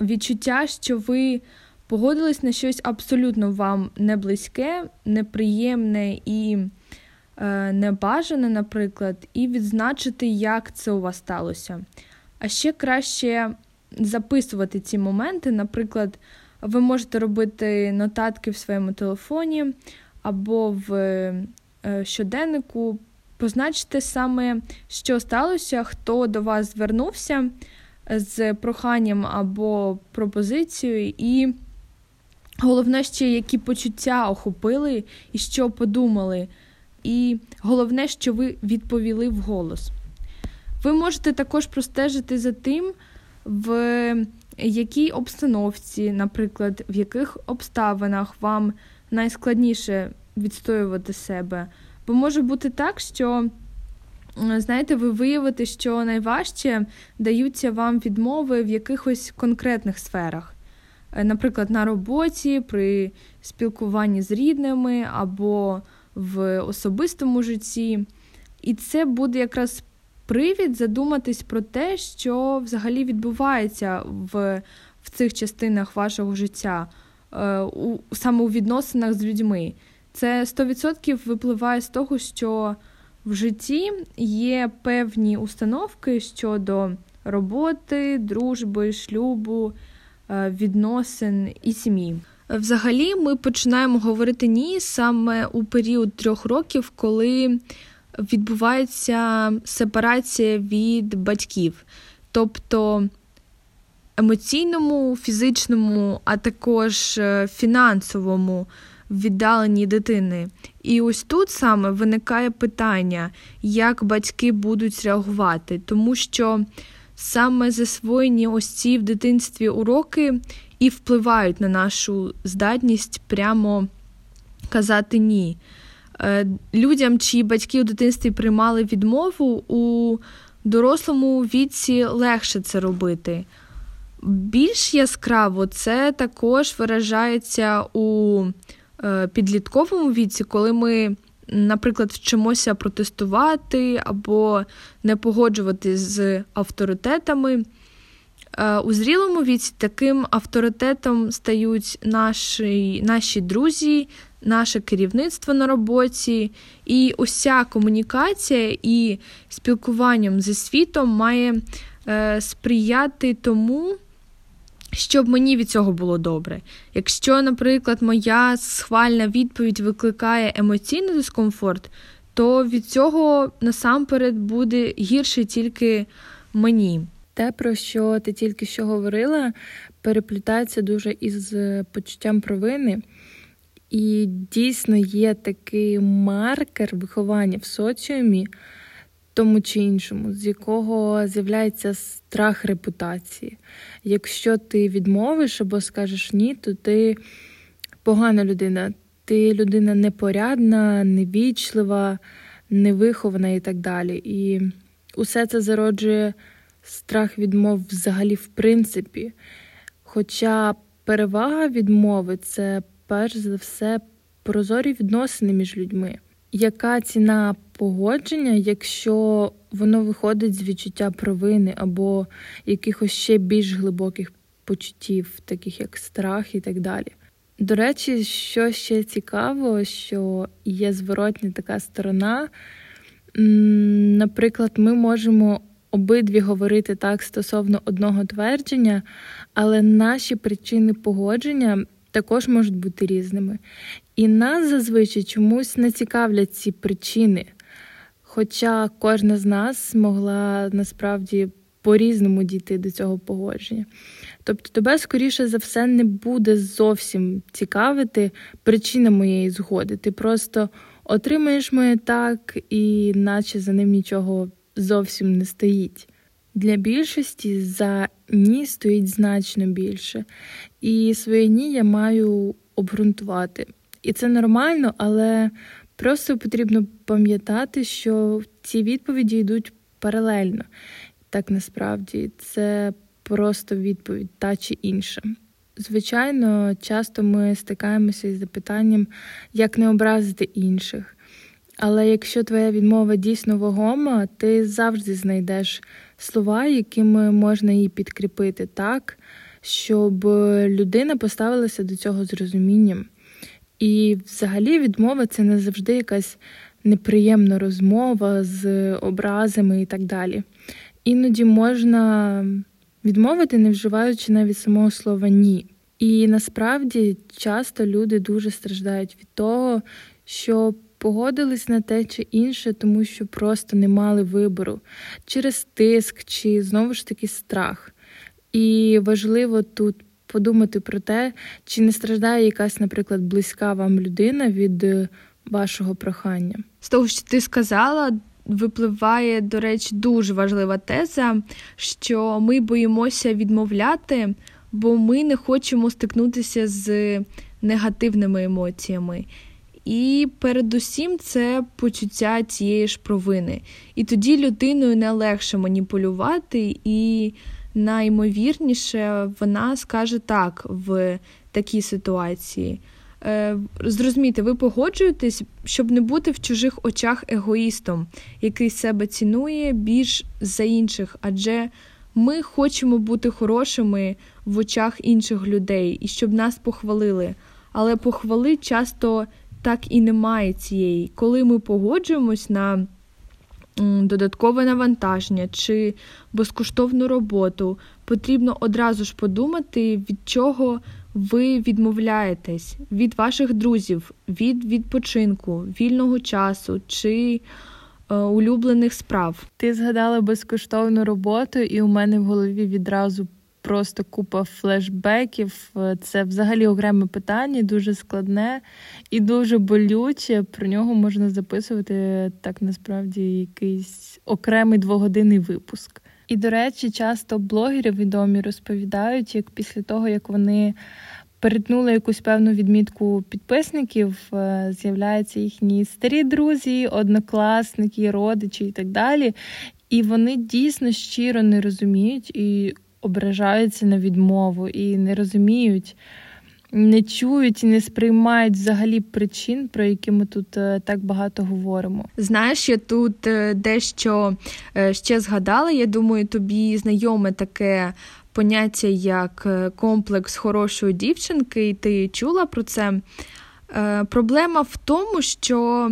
відчуття, 0.00 0.66
що 0.66 0.98
ви 0.98 1.40
погодились 1.86 2.42
на 2.42 2.52
щось 2.52 2.80
абсолютно 2.82 3.50
вам 3.50 3.90
не 3.96 4.16
близьке, 4.16 4.84
неприємне 5.04 6.18
і 6.24 6.58
е, 7.36 7.72
небажане, 7.72 8.48
наприклад, 8.48 9.28
і 9.34 9.48
відзначити, 9.48 10.26
як 10.26 10.74
це 10.74 10.92
у 10.92 11.00
вас 11.00 11.16
сталося. 11.16 11.80
А 12.38 12.48
ще 12.48 12.72
краще 12.72 13.50
записувати 13.98 14.80
ці 14.80 14.98
моменти. 14.98 15.50
Наприклад, 15.50 16.18
ви 16.62 16.80
можете 16.80 17.18
робити 17.18 17.92
нотатки 17.92 18.50
в 18.50 18.56
своєму 18.56 18.92
телефоні 18.92 19.72
або 20.22 20.70
в 20.88 20.94
е, 20.94 22.04
щоденнику. 22.04 22.98
Позначте 23.36 24.00
саме, 24.00 24.60
що 24.88 25.20
сталося, 25.20 25.84
хто 25.84 26.26
до 26.26 26.42
вас 26.42 26.72
звернувся 26.72 27.50
з 28.10 28.54
проханням 28.54 29.26
або 29.26 29.98
пропозицією, 30.12 31.14
і 31.18 31.54
головне 32.58 33.04
ще, 33.04 33.30
які 33.30 33.58
почуття 33.58 34.28
охопили 34.28 35.04
і 35.32 35.38
що 35.38 35.70
подумали. 35.70 36.48
І 37.02 37.38
головне, 37.60 38.08
що 38.08 38.32
ви 38.32 38.56
відповіли 38.62 39.28
вголос. 39.28 39.90
Ви 40.82 40.92
можете 40.92 41.32
також 41.32 41.66
простежити 41.66 42.38
за 42.38 42.52
тим, 42.52 42.92
в 43.44 44.16
якій 44.58 45.10
обстановці, 45.10 46.12
наприклад, 46.12 46.84
в 46.88 46.96
яких 46.96 47.38
обставинах 47.46 48.34
вам 48.40 48.72
найскладніше 49.10 50.10
відстоювати 50.36 51.12
себе. 51.12 51.66
Бо 52.06 52.14
може 52.14 52.42
бути 52.42 52.70
так, 52.70 53.00
що, 53.00 53.48
знаєте, 54.56 54.96
ви 54.96 55.10
виявите, 55.10 55.66
що 55.66 56.04
найважче 56.04 56.86
даються 57.18 57.70
вам 57.70 57.98
відмови 57.98 58.62
в 58.62 58.68
якихось 58.68 59.32
конкретних 59.36 59.98
сферах. 59.98 60.53
Е, 61.16 61.24
наприклад, 61.24 61.70
на 61.70 61.84
роботі, 61.84 62.60
при 62.60 63.12
спілкуванні 63.40 64.22
з 64.22 64.30
рідними 64.30 65.06
або 65.12 65.82
в 66.14 66.60
особистому 66.60 67.42
житті. 67.42 68.06
І 68.62 68.74
це 68.74 69.04
буде 69.04 69.38
якраз 69.38 69.84
привід 70.26 70.76
задуматись 70.76 71.42
про 71.42 71.60
те, 71.60 71.96
що 71.96 72.62
взагалі 72.64 73.04
відбувається 73.04 74.02
в 74.06 74.62
в 75.04 75.10
цих 75.10 75.34
частинах 75.34 75.96
вашого 75.96 76.34
життя, 76.34 76.88
е, 77.32 77.60
у, 77.60 77.98
саме 78.12 78.42
у 78.42 78.48
відносинах 78.48 79.14
з 79.14 79.24
людьми. 79.24 79.74
Це 80.12 80.44
100% 80.44 81.26
випливає 81.26 81.80
з 81.80 81.88
того, 81.88 82.18
що 82.18 82.76
в 83.24 83.34
житті 83.34 83.92
є 84.16 84.70
певні 84.82 85.36
установки 85.36 86.20
щодо 86.20 86.90
роботи, 87.24 88.18
дружби, 88.18 88.92
шлюбу, 88.92 89.72
відносин 90.30 91.54
і 91.62 91.72
сім'ї. 91.72 92.16
Взагалі, 92.48 93.14
ми 93.14 93.36
починаємо 93.36 93.98
говорити 93.98 94.46
ні 94.46 94.80
саме 94.80 95.46
у 95.46 95.64
період 95.64 96.14
трьох 96.14 96.44
років, 96.44 96.92
коли 96.96 97.58
відбувається 98.18 99.52
сепарація 99.64 100.58
від 100.58 101.14
батьків, 101.14 101.84
тобто 102.32 103.08
емоційному, 104.16 105.16
фізичному, 105.16 106.20
а 106.24 106.36
також 106.36 107.18
е, 107.18 107.48
фінансовому 107.52 108.66
віддаленні 109.10 109.86
дитини. 109.86 110.48
І 110.82 111.00
ось 111.00 111.22
тут 111.22 111.50
саме 111.50 111.90
виникає 111.90 112.50
питання, 112.50 113.30
як 113.62 114.04
батьки 114.04 114.52
будуть 114.52 115.04
реагувати, 115.04 115.80
тому 115.84 116.14
що 116.14 116.64
саме 117.16 117.70
засвоєні 117.70 118.46
ось 118.46 118.66
ці 118.66 118.98
в 118.98 119.02
дитинстві 119.02 119.68
уроки 119.68 120.40
і 120.78 120.88
впливають 120.88 121.60
на 121.60 121.68
нашу 121.68 122.34
здатність 122.44 123.20
прямо 123.26 123.88
казати 124.68 125.18
ні. 125.18 125.56
Е, 126.20 126.46
людям, 126.74 127.18
чиї 127.18 127.42
батьки 127.42 127.80
у 127.80 127.84
дитинстві 127.84 128.30
приймали 128.30 128.84
відмову, 128.84 129.64
у 129.68 130.18
дорослому 130.64 131.40
віці 131.40 132.04
легше 132.04 132.60
це 132.60 132.80
робити. 132.80 133.44
Більш 134.22 134.94
яскраво 134.94 135.66
це 135.66 136.12
також 136.12 136.74
виражається 136.78 137.84
у 137.92 138.46
е, 139.04 139.28
підлітковому 139.28 140.12
віці, 140.12 140.44
коли 140.44 140.72
ми, 140.72 141.16
наприклад, 141.48 142.12
вчимося 142.12 142.74
протестувати 142.74 144.02
або 144.04 144.62
не 145.02 145.16
погоджувати 145.16 145.96
з 145.96 146.44
авторитетами. 146.54 147.64
Е, 148.58 148.78
у 148.78 148.92
зрілому 148.92 149.42
віці 149.42 149.74
таким 149.78 150.26
авторитетом 150.30 151.32
стають 151.32 151.98
наші, 152.02 153.02
наші 153.02 153.40
друзі, 153.40 154.08
наше 154.42 154.80
керівництво 154.80 155.54
на 155.54 155.66
роботі, 155.66 156.52
і 156.86 157.14
уся 157.18 157.64
комунікація 157.64 158.76
і 158.82 159.18
спілкуванням 159.48 160.40
зі 160.40 160.54
світом 160.54 161.08
має 161.08 161.54
е, 162.08 162.40
сприяти 162.40 163.34
тому. 163.34 163.96
Щоб 164.94 165.28
мені 165.28 165.56
від 165.56 165.70
цього 165.70 165.92
було 165.92 166.18
добре. 166.18 166.60
Якщо, 166.94 167.42
наприклад, 167.42 168.02
моя 168.02 168.56
схвальна 168.56 169.28
відповідь 169.28 169.80
викликає 169.80 170.52
емоційний 170.56 171.14
дискомфорт, 171.14 171.90
то 172.34 172.64
від 172.64 172.86
цього 172.86 173.52
насамперед 173.60 174.34
буде 174.34 174.94
гірше 174.98 175.44
тільки 175.44 176.06
мені. 176.52 177.06
Те, 177.34 177.52
про 177.52 177.74
що 177.74 178.20
ти 178.20 178.32
тільки 178.32 178.66
що 178.66 178.86
говорила, 178.86 179.52
переплітається 180.02 180.82
дуже 180.82 181.16
із 181.20 181.54
почуттям 181.92 182.40
провини. 182.40 183.02
І 183.90 184.26
дійсно 184.26 184.96
є 184.96 185.34
такий 185.34 186.00
маркер 186.00 186.90
виховання 186.92 187.58
в 187.58 187.64
соціумі, 187.64 188.46
тому 189.34 189.60
чи 189.60 189.80
іншому, 189.80 190.32
з 190.32 190.46
якого 190.46 191.26
з'являється 191.26 191.94
страх 191.94 192.64
репутації. 192.64 193.58
Якщо 194.04 194.58
ти 194.58 194.88
відмовиш 194.88 195.60
або 195.60 195.80
скажеш 195.80 196.32
ні, 196.32 196.54
то 196.54 196.74
ти 196.74 197.16
погана 198.02 198.44
людина, 198.44 198.92
ти 199.24 199.54
людина 199.54 199.94
непорядна, 199.94 201.04
невічлива, 201.04 202.18
невихована 202.70 203.48
і 203.48 203.60
так 203.60 203.76
далі. 203.76 204.22
І 204.24 204.60
усе 205.16 205.46
це 205.46 205.60
зароджує 205.60 206.34
страх 206.82 207.38
відмов 207.38 207.86
взагалі 207.90 208.34
в 208.34 208.46
принципі. 208.46 209.32
Хоча 210.02 210.74
перевага 211.04 211.68
відмови 211.68 212.36
це 212.36 212.82
перш 213.06 213.36
за 213.36 213.56
все 213.56 214.00
прозорі 214.42 214.92
відносини 214.92 215.52
між 215.52 215.76
людьми. 215.76 216.18
Яка 216.56 217.00
ціна 217.00 217.54
погодження, 217.78 218.52
якщо 218.52 219.52
воно 219.72 220.04
виходить 220.04 220.54
з 220.54 220.62
відчуття 220.62 221.10
провини 221.10 221.74
або 221.76 222.26
якихось 222.66 223.10
ще 223.10 223.38
більш 223.38 223.72
глибоких 223.72 224.32
почуттів, 224.64 225.40
таких 225.44 225.80
як 225.80 225.96
страх 225.96 226.54
і 226.54 226.60
так 226.60 226.80
далі? 226.80 227.06
До 227.58 227.74
речі, 227.74 228.24
що 228.24 228.72
ще 228.72 229.02
цікаво, 229.02 229.84
що 229.84 230.48
є 230.64 230.92
зворотня 230.92 231.50
така 231.50 231.80
сторона, 231.80 232.48
Наприклад, 233.36 234.72
ми 234.76 234.94
можемо 234.94 235.60
обидві 235.90 236.40
говорити 236.40 236.94
так 236.94 237.22
стосовно 237.22 237.82
одного 237.84 238.24
твердження, 238.24 239.02
але 239.54 239.82
наші 239.82 240.36
причини 240.36 240.92
погодження 240.92 241.84
також 242.14 242.48
можуть 242.48 242.76
бути 242.76 243.06
різними. 243.06 243.58
І 244.16 244.28
нас 244.28 244.70
зазвичай 244.70 245.22
чомусь 245.22 245.76
не 245.76 245.90
цікавлять 245.90 246.54
ці 246.54 246.72
причини. 246.72 247.44
Хоча 248.22 248.88
кожна 248.98 249.36
з 249.36 249.44
нас 249.46 249.94
могла 249.94 250.70
насправді 250.72 251.48
по-різному 251.82 252.42
дійти 252.42 252.78
до 252.78 252.90
цього 252.90 253.18
погодження. 253.18 253.86
Тобто, 254.44 254.70
тебе, 254.70 254.98
скоріше 254.98 255.48
за 255.48 255.56
все, 255.56 255.86
не 255.86 256.04
буде 256.04 256.56
зовсім 256.56 257.42
цікавити 257.52 258.30
причина 258.62 259.10
моєї 259.10 259.50
згоди. 259.50 259.96
Ти 259.96 260.12
просто 260.12 260.68
отримаєш 261.04 261.72
моє 261.72 261.96
так, 261.96 262.58
і 262.70 263.12
наче 263.16 263.60
за 263.60 263.72
ним 263.72 263.90
нічого 263.90 264.50
зовсім 264.76 265.32
не 265.32 265.44
стоїть. 265.44 266.08
Для 266.54 266.76
більшості 266.76 267.60
за 267.60 268.08
ні 268.28 268.66
стоїть 268.66 269.08
значно 269.08 269.66
більше. 269.66 270.24
І 270.80 271.14
своє 271.14 271.46
ні 271.46 271.72
я 271.72 271.84
маю 271.84 272.54
обґрунтувати. 272.76 273.66
І 274.02 274.12
це 274.12 274.28
нормально, 274.28 274.94
але 274.98 275.50
просто 275.96 276.38
потрібно 276.38 276.86
пам'ятати, 277.04 277.84
що 277.84 278.42
ці 278.62 278.82
відповіді 278.82 279.38
йдуть 279.38 279.72
паралельно. 279.98 280.64
Так 281.30 281.50
насправді 281.50 282.30
це 282.38 282.92
просто 283.22 283.76
відповідь 283.76 284.30
та 284.38 284.56
чи 284.56 284.74
інша. 284.82 285.22
Звичайно, 285.76 286.74
часто 286.80 287.22
ми 287.22 287.54
стикаємося 287.54 288.28
із 288.28 288.38
запитанням, 288.38 289.06
як 289.52 289.78
не 289.78 289.88
образити 289.88 290.44
інших. 290.44 291.16
Але 291.78 292.08
якщо 292.08 292.42
твоя 292.42 292.70
відмова 292.70 293.16
дійсно 293.16 293.58
вагома, 293.58 294.28
ти 294.36 294.64
завжди 294.64 295.14
знайдеш 295.14 295.82
слова, 296.16 296.66
якими 296.66 297.30
можна 297.30 297.72
її 297.72 297.88
підкріпити 297.88 298.66
так, 298.66 299.18
щоб 299.60 300.24
людина 300.68 301.16
поставилася 301.16 301.82
до 301.82 301.96
цього 301.96 302.24
з 302.24 302.34
розумінням. 302.34 303.04
І 303.78 304.18
взагалі 304.26 304.78
відмова 304.78 305.26
це 305.26 305.42
не 305.42 305.58
завжди 305.58 305.96
якась 305.96 306.38
неприємна 306.84 307.58
розмова 307.58 308.44
з 308.44 308.94
образами 308.94 309.82
і 309.82 309.86
так 309.86 310.04
далі. 310.04 310.42
Іноді 311.04 311.44
можна 311.44 312.44
відмовити, 313.04 313.58
не 313.58 313.70
вживаючи 313.70 314.32
навіть 314.32 314.58
самого 314.58 314.90
слова 314.90 315.28
ні. 315.28 315.66
І 315.98 316.26
насправді 316.26 317.16
часто 317.36 317.86
люди 317.86 318.18
дуже 318.18 318.50
страждають 318.50 319.16
від 319.20 319.28
того, 319.34 319.82
що 320.24 320.74
погодились 321.04 321.68
на 321.68 321.80
те 321.80 322.04
чи 322.04 322.22
інше, 322.22 322.72
тому 322.72 323.04
що 323.04 323.26
просто 323.26 323.76
не 323.76 323.88
мали 323.88 324.22
вибору 324.22 324.80
через 325.26 325.66
тиск 325.74 326.24
чи 326.24 326.62
знову 326.62 326.94
ж 326.94 327.06
таки 327.06 327.28
страх. 327.28 327.94
І 328.52 329.00
важливо 329.02 329.62
тут 329.62 329.96
подумати 330.26 330.80
про 330.80 331.00
те, 331.00 331.32
чи 331.64 331.82
не 331.82 331.92
страждає 331.92 332.44
якась, 332.44 332.80
наприклад, 332.80 333.20
близька 333.20 333.72
вам 333.72 334.00
людина 334.00 334.50
від 334.50 334.84
е, 334.84 335.08
вашого 335.46 335.94
прохання. 335.94 336.58
З 336.80 336.88
того, 336.88 337.08
що 337.08 337.22
ти 337.22 337.40
сказала, 337.40 338.12
випливає, 338.44 339.40
до 339.40 339.60
речі, 339.60 339.94
дуже 339.94 340.34
важлива 340.34 340.78
теза, 340.78 341.42
що 341.76 342.40
ми 342.40 342.60
боїмося 342.60 343.34
відмовляти, 343.34 344.34
бо 344.72 344.96
ми 344.96 345.24
не 345.24 345.36
хочемо 345.36 345.90
стикнутися 345.90 346.68
з 346.68 347.20
негативними 347.62 348.44
емоціями. 348.44 349.24
І 349.84 350.28
передусім 350.38 351.18
це 351.18 351.64
почуття 351.76 352.42
цієї 352.42 352.88
ж 352.88 353.00
провини. 353.02 353.62
І 353.94 354.04
тоді 354.04 354.36
людиною 354.36 354.96
не 354.96 355.10
легше 355.10 355.58
маніпулювати, 355.58 356.76
і 356.84 357.32
найімовірніше 357.74 359.30
вона 359.40 359.76
скаже 359.76 360.18
так 360.18 360.66
в 360.68 361.18
такій 361.50 361.82
ситуації. 361.82 362.80
Е, 363.24 363.58
зрозумійте, 363.80 364.42
ви 364.42 364.54
погоджуєтесь, 364.54 365.42
щоб 365.64 365.90
не 365.90 366.00
бути 366.00 366.30
в 366.30 366.40
чужих 366.40 366.78
очах 366.82 367.24
егоїстом, 367.28 368.06
який 368.40 368.70
себе 368.70 369.06
цінує 369.06 369.72
більш 369.72 370.24
за 370.40 370.64
інших, 370.64 371.16
адже 371.20 371.70
ми 372.14 372.42
хочемо 372.42 372.98
бути 372.98 373.30
хорошими 373.30 374.16
в 374.44 374.58
очах 374.58 374.96
інших 375.02 375.46
людей 375.46 375.98
і 376.00 376.08
щоб 376.08 376.32
нас 376.32 376.58
похвалили. 376.58 377.34
Але 377.72 377.96
похвали 377.96 378.56
часто 378.56 379.26
так 379.64 379.92
і 379.92 380.00
немає 380.00 380.52
цієї. 380.52 381.10
Коли 381.14 381.44
ми 381.44 381.58
погоджуємось 381.58 382.50
на 382.50 382.86
додаткове 384.02 384.64
навантаження 384.64 385.48
чи 385.48 385.94
безкоштовну 386.32 387.08
роботу, 387.08 387.78
потрібно 388.04 388.56
одразу 388.60 389.04
ж 389.04 389.14
подумати, 389.16 389.96
від 389.96 390.18
чого 390.24 390.80
ви 391.14 391.60
відмовляєтесь 391.60 392.76
від 392.92 393.18
ваших 393.18 393.54
друзів, 393.54 394.10
від 394.28 394.64
відпочинку, 394.64 395.60
вільного 395.60 396.20
часу 396.20 396.80
чи 396.86 397.40
е, 398.10 398.14
улюблених 398.14 398.92
справ. 398.92 399.46
Ти 399.56 399.74
згадала 399.74 400.20
безкоштовну 400.20 401.04
роботу, 401.04 401.58
і 401.58 401.82
у 401.82 401.86
мене 401.86 402.18
в 402.18 402.24
голові 402.24 402.66
відразу 402.66 403.26
просто 403.64 404.04
купа 404.04 404.44
флешбеків. 404.44 405.72
Це 406.00 406.24
взагалі 406.24 406.66
окреме 406.66 407.06
питання, 407.06 407.62
дуже 407.62 407.94
складне 407.94 408.60
і 409.10 409.20
дуже 409.20 409.58
болюче. 409.58 410.42
Про 410.42 410.66
нього 410.66 410.94
можна 410.94 411.30
записувати 411.30 412.32
так 412.40 412.62
насправді 412.62 413.22
якийсь 413.22 414.20
окремий 414.24 414.78
двогодинний 414.78 415.38
випуск. 415.38 416.02
І, 416.28 416.36
до 416.36 416.50
речі, 416.50 416.90
часто 416.90 417.38
блогери 417.38 417.90
відомі 417.90 418.40
розповідають, 418.40 419.34
як 419.34 419.50
після 419.50 419.82
того, 419.82 420.08
як 420.08 420.28
вони 420.28 420.74
перетнули 421.40 421.92
якусь 421.92 422.20
певну 422.20 422.50
відмітку 422.50 423.24
підписників, 423.28 424.16
е, 424.32 424.74
з'являються 424.80 425.40
їхні 425.40 425.84
старі 425.84 426.24
друзі, 426.24 426.86
однокласники, 426.86 428.10
родичі 428.10 428.64
і 428.64 428.72
так 428.72 428.86
далі. 428.86 429.34
І 429.90 430.02
вони 430.02 430.36
дійсно 430.36 430.92
щиро 430.92 431.42
не 431.42 431.60
розуміють 431.60 432.30
і 432.34 432.74
ображаються 433.04 433.86
на 433.86 433.98
відмову, 433.98 434.68
і 434.68 434.96
не 434.96 435.14
розуміють. 435.14 435.96
Не 436.72 437.02
чують 437.02 437.64
і 437.64 437.66
не 437.66 437.80
сприймають 437.80 438.54
взагалі 438.54 439.00
причин, 439.00 439.68
про 439.68 439.84
які 439.84 440.10
ми 440.10 440.26
тут 440.26 440.56
е, 440.56 440.80
так 440.84 441.04
багато 441.04 441.44
говоримо. 441.44 442.04
Знаєш, 442.16 442.68
я 442.68 442.76
тут 442.76 443.26
е, 443.26 443.54
дещо 443.54 444.36
ще 444.92 445.20
згадала. 445.20 445.70
Я 445.70 445.86
думаю, 445.86 446.26
тобі 446.26 446.76
знайоме 446.76 447.32
таке 447.32 447.92
поняття 448.34 448.86
як 448.88 449.42
е, 449.46 449.70
комплекс 449.70 450.36
хорошої 450.36 450.92
дівчинки, 450.92 451.68
і 451.68 451.74
ти 451.74 452.08
чула 452.08 452.46
про 452.46 452.62
це. 452.62 453.00
Е, 453.76 454.04
проблема 454.04 454.60
в 454.60 454.76
тому, 454.84 455.22
що 455.22 455.90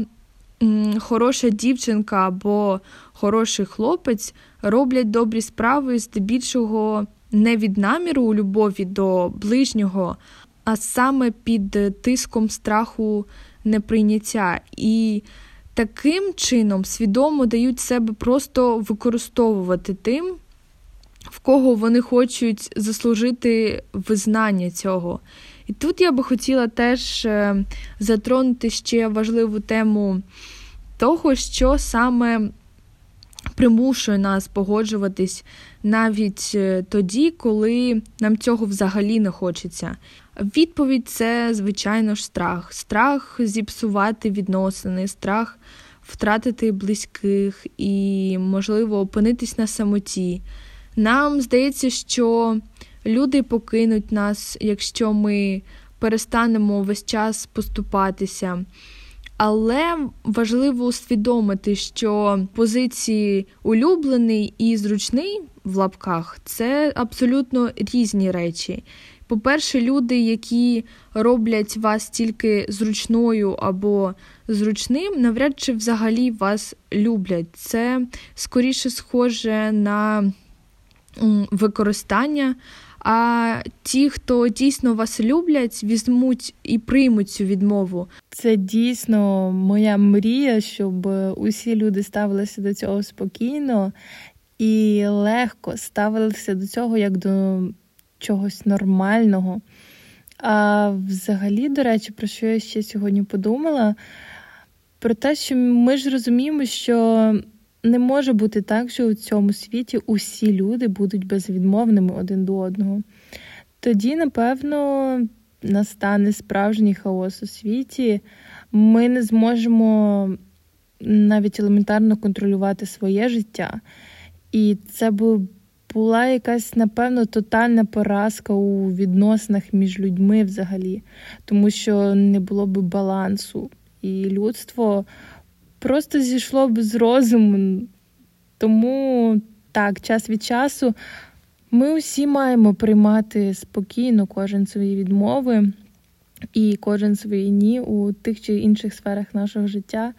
хороша 1.00 1.48
дівчинка 1.48 2.26
або 2.28 2.80
хороший 3.12 3.66
хлопець 3.66 4.34
роблять 4.62 5.10
добрі 5.10 5.40
справи 5.40 5.98
здебільшого 5.98 7.06
не 7.32 7.56
від 7.56 7.78
наміру 7.78 8.22
у 8.22 8.34
любові 8.34 8.84
до 8.84 9.28
ближнього, 9.28 10.16
а 10.64 10.76
саме 10.76 11.30
під 11.30 12.02
тиском 12.02 12.50
страху 12.50 13.26
неприйняття. 13.64 14.60
І 14.76 15.22
таким 15.74 16.34
чином 16.36 16.84
свідомо 16.84 17.46
дають 17.46 17.80
себе 17.80 18.12
просто 18.12 18.78
використовувати 18.78 19.94
тим, 19.94 20.34
в 21.30 21.38
кого 21.38 21.74
вони 21.74 22.00
хочуть 22.00 22.70
заслужити 22.76 23.82
визнання 23.92 24.70
цього. 24.70 25.20
І 25.66 25.72
тут 25.72 26.00
я 26.00 26.12
би 26.12 26.22
хотіла 26.22 26.68
теж 26.68 27.24
е, 27.26 27.64
затронути 28.00 28.70
ще 28.70 29.08
важливу 29.08 29.60
тему 29.60 30.22
того, 30.98 31.34
що 31.34 31.78
саме 31.78 32.50
примушує 33.54 34.18
нас 34.18 34.48
погоджуватись 34.48 35.44
навіть 35.82 36.52
е, 36.54 36.84
тоді, 36.88 37.30
коли 37.30 38.02
нам 38.20 38.38
цього 38.38 38.66
взагалі 38.66 39.20
не 39.20 39.30
хочеться. 39.30 39.96
Відповідь 40.40 41.08
це, 41.08 41.54
звичайно 41.54 42.14
ж, 42.14 42.24
страх. 42.24 42.72
Страх 42.72 43.36
зіпсувати 43.38 44.30
відносини, 44.30 45.08
страх 45.08 45.58
втратити 46.02 46.72
близьких 46.72 47.66
і, 47.76 48.36
можливо, 48.38 49.00
опинитись 49.00 49.58
на 49.58 49.66
самоті. 49.66 50.42
Нам 50.96 51.40
здається, 51.40 51.90
що 51.90 52.56
люди 53.06 53.42
покинуть 53.42 54.12
нас, 54.12 54.58
якщо 54.60 55.12
ми 55.12 55.62
перестанемо 55.98 56.82
весь 56.82 57.04
час 57.04 57.46
поступатися. 57.46 58.64
Але 59.44 59.96
важливо 60.24 60.84
усвідомити, 60.84 61.74
що 61.74 62.40
позиції 62.54 63.46
улюблений 63.62 64.54
і 64.58 64.76
зручний 64.76 65.40
в 65.64 65.76
лапках 65.76 66.38
це 66.44 66.92
абсолютно 66.96 67.70
різні 67.76 68.30
речі. 68.30 68.84
По-перше, 69.26 69.80
люди, 69.80 70.20
які 70.20 70.84
роблять 71.14 71.76
вас 71.76 72.10
тільки 72.10 72.66
зручною 72.68 73.52
або 73.52 74.14
зручним, 74.48 75.20
навряд 75.20 75.60
чи 75.60 75.72
взагалі 75.72 76.30
вас 76.30 76.74
люблять. 76.92 77.46
Це 77.52 78.06
скоріше 78.34 78.90
схоже 78.90 79.72
на 79.72 80.32
використання. 81.50 82.54
А 83.04 83.56
ті, 83.82 84.10
хто 84.10 84.48
дійсно 84.48 84.94
вас 84.94 85.20
люблять, 85.20 85.84
візьмуть 85.84 86.54
і 86.62 86.78
приймуть 86.78 87.30
цю 87.30 87.44
відмову. 87.44 88.08
Це 88.30 88.56
дійсно 88.56 89.50
моя 89.52 89.96
мрія, 89.96 90.60
щоб 90.60 91.06
усі 91.36 91.76
люди 91.76 92.02
ставилися 92.02 92.60
до 92.60 92.74
цього 92.74 93.02
спокійно 93.02 93.92
і 94.58 95.04
легко 95.06 95.76
ставилися 95.76 96.54
до 96.54 96.66
цього 96.66 96.96
як 96.96 97.16
до 97.16 97.62
чогось 98.18 98.66
нормального. 98.66 99.60
А 100.38 100.90
взагалі, 100.90 101.68
до 101.68 101.82
речі, 101.82 102.12
про 102.12 102.26
що 102.26 102.46
я 102.46 102.60
ще 102.60 102.82
сьогодні 102.82 103.22
подумала? 103.22 103.94
Про 104.98 105.14
те, 105.14 105.34
що 105.34 105.56
ми 105.56 105.96
ж 105.96 106.10
розуміємо, 106.10 106.64
що 106.64 107.34
не 107.84 107.98
може 107.98 108.32
бути 108.32 108.62
так, 108.62 108.90
що 108.90 109.06
у 109.06 109.14
цьому 109.14 109.52
світі 109.52 109.98
усі 110.06 110.52
люди 110.52 110.88
будуть 110.88 111.26
безвідмовними 111.26 112.14
один 112.14 112.44
до 112.44 112.56
одного. 112.56 113.02
Тоді, 113.80 114.16
напевно, 114.16 115.20
настане 115.62 116.32
справжній 116.32 116.94
хаос 116.94 117.42
у 117.42 117.46
світі. 117.46 118.20
Ми 118.72 119.08
не 119.08 119.22
зможемо 119.22 120.30
навіть 121.00 121.60
елементарно 121.60 122.16
контролювати 122.16 122.86
своє 122.86 123.28
життя. 123.28 123.80
І 124.52 124.76
це 124.90 125.10
була 125.94 126.26
якась, 126.26 126.76
напевно, 126.76 127.26
тотальна 127.26 127.84
поразка 127.84 128.52
у 128.52 128.92
відносинах 128.92 129.72
між 129.72 129.98
людьми 129.98 130.44
взагалі, 130.44 131.02
тому 131.44 131.70
що 131.70 132.14
не 132.14 132.40
було 132.40 132.66
б 132.66 132.78
балансу. 132.78 133.70
І 134.02 134.24
людство 134.24 135.04
просто 135.82 136.20
зійшло 136.20 136.68
б 136.68 136.82
з 136.82 136.94
розуму. 136.94 137.82
Тому 138.58 139.40
так, 139.72 140.00
час 140.00 140.30
від 140.30 140.42
часу 140.42 140.94
ми 141.70 141.94
усі 141.94 142.26
маємо 142.26 142.74
приймати 142.74 143.54
спокійно 143.54 144.26
кожен 144.26 144.66
свої 144.66 144.96
відмови 144.96 145.72
і 146.54 146.76
кожен 146.76 147.16
свої 147.16 147.50
ні 147.50 147.80
у 147.80 148.12
тих 148.12 148.40
чи 148.40 148.54
інших 148.54 148.94
сферах 148.94 149.34
нашого 149.34 149.66
життя. 149.66 150.14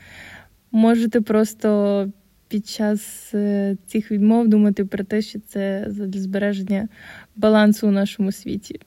Можете 0.72 1.22
просто 1.22 2.10
під 2.48 2.67
час 2.67 3.32
е, 3.34 3.77
цих 3.88 4.12
відмов 4.12 4.48
думати 4.48 4.86
про 4.86 5.03
те, 5.03 5.22
що 5.22 5.39
це 5.39 5.88
для 5.89 6.22
збереження 6.22 6.88
балансу 7.36 7.88
у 7.88 7.91
нашому 7.91 8.32
світі. 8.32 8.79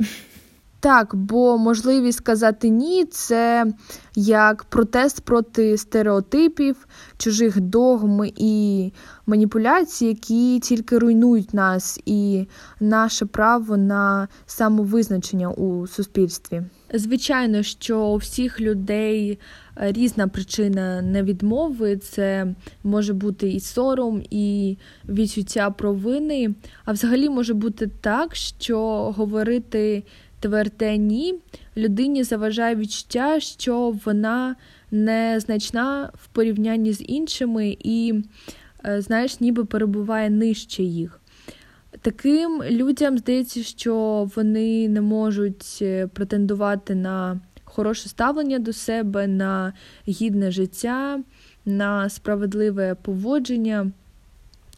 Так, 0.86 1.14
бо 1.14 1.58
можливість 1.58 2.18
сказати 2.18 2.68
ні, 2.68 3.04
це 3.04 3.66
як 4.14 4.64
протест 4.64 5.20
проти 5.20 5.76
стереотипів, 5.76 6.88
чужих 7.18 7.60
догм 7.60 8.22
і 8.36 8.92
маніпуляцій, 9.26 10.06
які 10.06 10.60
тільки 10.60 10.98
руйнують 10.98 11.54
нас 11.54 12.00
і 12.06 12.46
наше 12.80 13.26
право 13.26 13.76
на 13.76 14.28
самовизначення 14.46 15.50
у 15.50 15.86
суспільстві. 15.86 16.62
Звичайно, 16.94 17.62
що 17.62 18.00
у 18.00 18.16
всіх 18.16 18.60
людей 18.60 19.38
різна 19.76 20.28
причина 20.28 21.02
невідмови. 21.02 21.96
Це 21.96 22.54
може 22.84 23.12
бути 23.12 23.48
і 23.48 23.60
сором, 23.60 24.22
і 24.30 24.76
відчуття 25.08 25.70
провини. 25.70 26.54
А 26.84 26.92
взагалі 26.92 27.28
може 27.28 27.54
бути 27.54 27.90
так, 28.00 28.34
що 28.34 28.80
говорити 29.16 30.02
тверде 30.46 30.96
ні 30.96 31.34
людині 31.76 32.22
заважає 32.22 32.76
відчуття, 32.76 33.40
що 33.40 33.94
вона 34.04 34.56
незначна 34.90 36.10
в 36.14 36.26
порівнянні 36.26 36.92
з 36.92 37.02
іншими 37.08 37.76
і, 37.80 38.14
е, 38.84 39.00
знаєш, 39.00 39.40
ніби 39.40 39.64
перебуває 39.64 40.30
нижче 40.30 40.82
їх. 40.82 41.20
Таким 42.00 42.62
людям 42.62 43.18
здається, 43.18 43.62
що 43.62 44.28
вони 44.36 44.88
не 44.88 45.00
можуть 45.00 45.78
е, 45.82 46.06
претендувати 46.06 46.94
на 46.94 47.40
хороше 47.64 48.08
ставлення 48.08 48.58
до 48.58 48.72
себе, 48.72 49.26
на 49.26 49.72
гідне 50.08 50.50
життя, 50.50 51.20
на 51.64 52.08
справедливе 52.08 52.94
поводження. 53.02 53.90